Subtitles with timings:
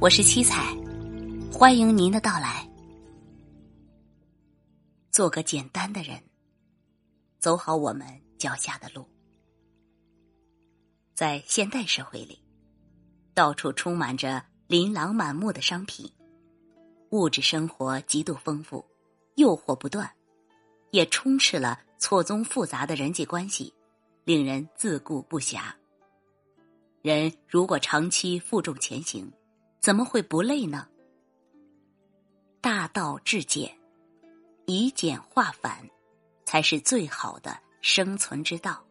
[0.00, 0.74] 我是七彩，
[1.52, 2.66] 欢迎您的到来。
[5.10, 6.18] 做个简单的人，
[7.38, 8.08] 走好我们
[8.38, 9.06] 脚下的路。
[11.12, 12.42] 在现代社会里，
[13.34, 16.10] 到处充满着琳琅满目的商品，
[17.10, 18.82] 物质生活极度丰富，
[19.34, 20.10] 诱惑不断，
[20.92, 23.70] 也充斥了错综复杂的人际关系，
[24.24, 25.70] 令人自顾不暇。
[27.02, 29.30] 人如果长期负重前行，
[29.80, 30.86] 怎么会不累呢？
[32.60, 33.74] 大道至简，
[34.66, 35.88] 以简化繁，
[36.44, 38.84] 才是最好的生存之道。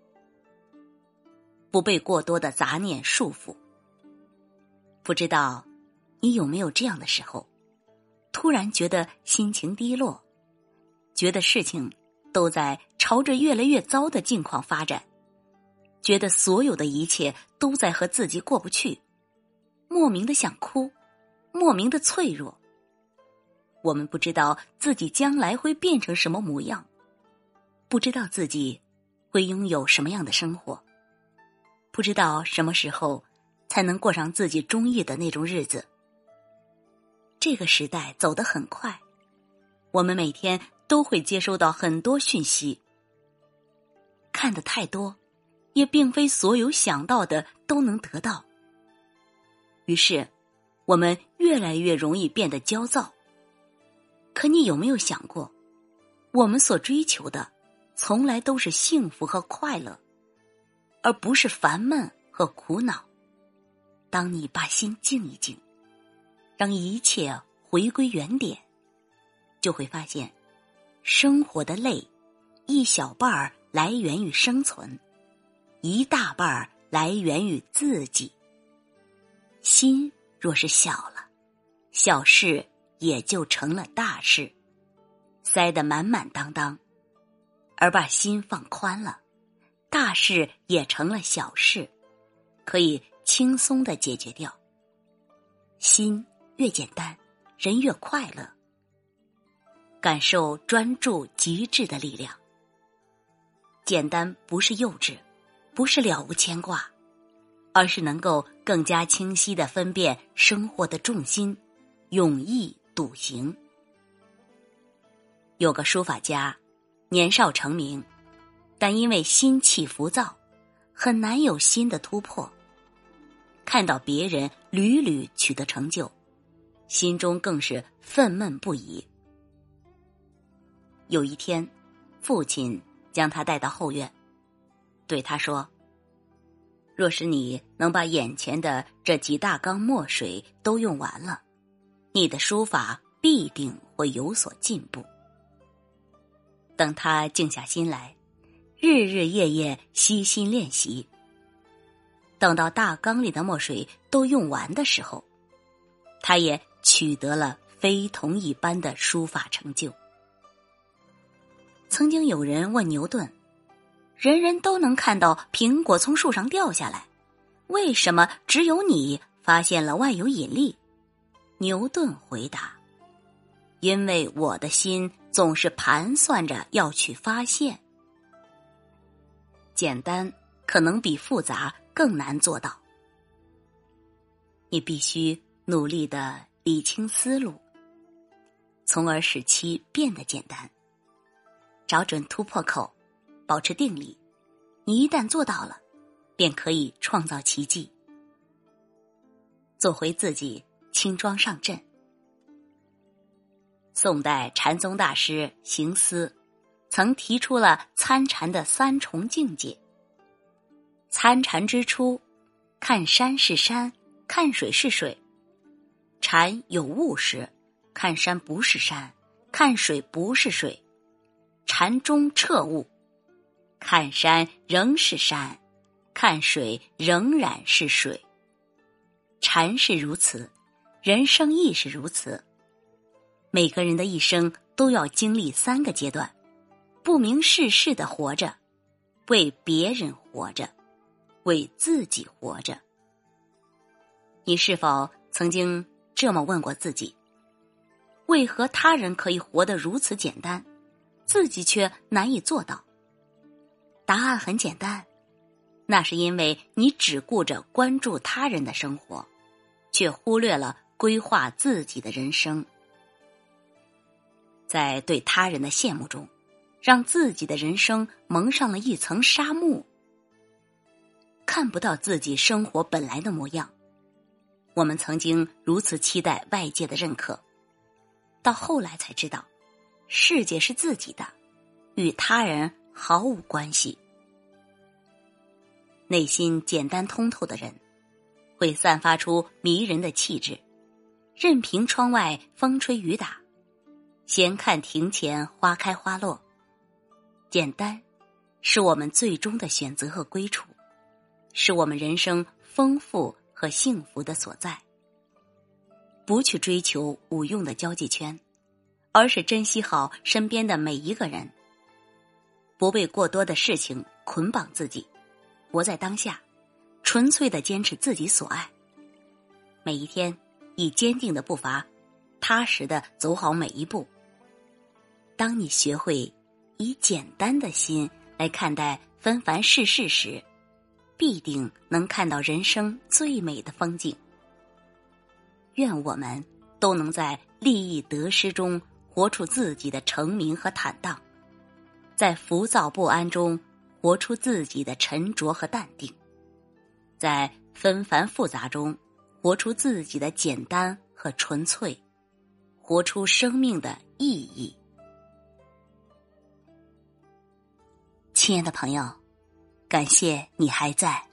[1.69, 3.55] 不被过多的杂念束缚。
[5.03, 5.63] 不知道
[6.21, 7.47] 你有没有这样的时候，
[8.31, 10.19] 突然觉得心情低落，
[11.13, 11.93] 觉得事情
[12.33, 15.03] 都在朝着越来越糟的境况发展，
[16.01, 18.99] 觉得所有的一切都在和自己过不去。
[19.89, 20.89] 莫名的想哭，
[21.51, 22.57] 莫名的脆弱。
[23.81, 26.85] 我们不知道自己将来会变成什么模样，
[27.87, 28.79] 不知道自己
[29.31, 30.81] 会拥有什么样的生活，
[31.91, 33.23] 不知道什么时候
[33.67, 35.85] 才能过上自己中意的那种日子。
[37.39, 38.99] 这个时代走得很快，
[39.91, 42.79] 我们每天都会接收到很多讯息，
[44.31, 45.15] 看的太多，
[45.73, 48.43] 也并非所有想到的都能得到。
[49.89, 50.27] 于是，
[50.85, 53.11] 我们越来越容易变得焦躁。
[54.35, 55.51] 可你有没有想过，
[56.29, 57.51] 我们所追求的，
[57.95, 59.99] 从来都是幸福和快乐，
[61.01, 63.03] 而不是烦闷和苦恼。
[64.11, 65.57] 当你把心静一静，
[66.55, 68.59] 让一切回归原点，
[69.59, 70.31] 就会发现，
[71.01, 72.07] 生活的累，
[72.67, 74.99] 一小半儿来源于生存，
[75.81, 78.31] 一大半儿来源于自己。
[79.61, 81.25] 心若是小了，
[81.91, 82.65] 小事
[82.99, 84.51] 也就成了大事，
[85.43, 86.77] 塞得满满当当；
[87.75, 89.19] 而把心放宽了，
[89.89, 91.89] 大事也成了小事，
[92.65, 94.53] 可以轻松的解决掉。
[95.79, 96.25] 心
[96.57, 97.17] 越简单，
[97.57, 98.49] 人越快乐，
[100.01, 102.33] 感受专注极致的力量。
[103.85, 105.17] 简单不是幼稚，
[105.73, 106.89] 不是了无牵挂。
[107.73, 111.55] 而是能够更加清晰的分辨生活的重心，
[112.09, 113.55] 勇毅笃行。
[115.57, 116.57] 有个书法家，
[117.09, 118.03] 年少成名，
[118.77, 120.35] 但因为心气浮躁，
[120.93, 122.51] 很难有新的突破。
[123.65, 126.11] 看到别人屡屡取得成就，
[126.87, 129.05] 心中更是愤懑不已。
[131.07, 131.67] 有一天，
[132.21, 132.81] 父亲
[133.11, 134.11] 将他带到后院，
[135.07, 135.67] 对他说。
[136.99, 141.39] 若是你能把眼前的这几大缸墨水都用完了，
[142.11, 145.01] 你的书法必定会有所进步。
[146.75, 148.13] 等他静下心来，
[148.77, 151.07] 日日夜夜悉心练习，
[152.37, 155.23] 等到大缸里的墨水都用完的时候，
[156.19, 159.93] 他也取得了非同一般的书法成就。
[161.87, 163.31] 曾经有人问牛顿。
[164.19, 167.05] 人人都能看到苹果从树上掉下来，
[167.67, 170.75] 为什么只有你发现了万有引力？
[171.57, 172.73] 牛顿回答
[173.79, 177.79] ：“因为我的心总是盘算着要去发现。
[179.73, 180.29] 简单
[180.65, 182.77] 可能比复杂更难做到，
[184.67, 187.53] 你必须努力的理清思路，
[188.83, 190.69] 从而使其变得简单，
[191.87, 192.93] 找准突破口。”
[193.49, 194.15] 保持定力，
[194.85, 195.75] 你一旦做到了，
[196.35, 197.91] 便可以创造奇迹，
[199.79, 201.83] 做回自己，轻装上阵。
[203.95, 206.31] 宋代禅宗大师行思
[206.91, 209.75] 曾提出了参禅的三重境界：
[211.09, 212.21] 参禅之初，
[212.79, 213.91] 看山是山，
[214.27, 215.17] 看水是水；
[216.21, 217.49] 禅有悟时，
[217.95, 219.11] 看山不是山，
[219.51, 220.71] 看水不是水；
[221.65, 222.87] 禅中彻悟。
[223.79, 225.57] 看山仍是山，
[226.13, 228.23] 看水仍然是水。
[229.41, 230.49] 禅是如此，
[231.01, 232.43] 人生亦是如此。
[233.51, 236.29] 每个人的一生都要经历三个阶段：
[237.03, 238.53] 不明世事的活着，
[239.29, 240.69] 为别人活着，
[241.43, 242.77] 为自己活着。
[244.43, 247.15] 你是否曾经这么问过自己：
[248.27, 250.63] 为何他人可以活得如此简单，
[251.25, 252.83] 自己却难以做到？
[254.09, 255.05] 答案很简单，
[255.85, 259.23] 那是因为你只顾着关注他人的生活，
[259.91, 262.65] 却忽略了规划自己的人生。
[264.65, 266.27] 在对他人的羡慕中，
[266.81, 269.85] 让自己的人生蒙上了一层纱幕，
[271.45, 273.69] 看不到自己生活本来的模样。
[274.73, 277.39] 我们曾经如此期待外界的认可，
[278.41, 279.45] 到后来才知道，
[280.07, 281.27] 世界是自己的，
[281.93, 283.97] 与他人毫无关系。
[286.07, 287.73] 内心简单通透的人，
[288.57, 290.59] 会散发出迷人的气质，
[291.33, 293.37] 任凭窗外风吹雨打。
[294.25, 296.41] 闲看庭前花开花落，
[297.49, 298.01] 简单，
[298.61, 300.67] 是我们最终的选择和归处，
[301.53, 304.77] 是我们人生丰富和幸福的所在。
[306.25, 308.39] 不去追求无用的交际圈，
[309.13, 311.51] 而是珍惜好身边的每一个人。
[312.79, 315.05] 不被过多的事情捆绑自己，
[315.69, 316.39] 活在当下，
[317.03, 318.69] 纯粹的坚持自己所爱。
[319.83, 320.35] 每一天，
[320.77, 321.85] 以坚定的步伐，
[322.39, 324.07] 踏实的走好每一步。
[325.35, 326.33] 当你学会
[326.77, 330.41] 以简单的心来看待纷繁世事时，
[331.17, 334.15] 必定能看到人生最美的风景。
[335.73, 336.41] 愿我们
[336.79, 341.19] 都能在利益得失中活出自己的成名和坦荡，
[342.19, 343.57] 在浮躁不安中
[344.01, 346.13] 活出自己的沉着和淡定，
[347.17, 348.93] 在纷繁复杂中
[349.41, 351.97] 活出自己的简单和纯粹，
[352.81, 354.75] 活出生命的意义。
[358.33, 359.09] 亲爱的朋友，
[359.87, 361.28] 感谢你还在。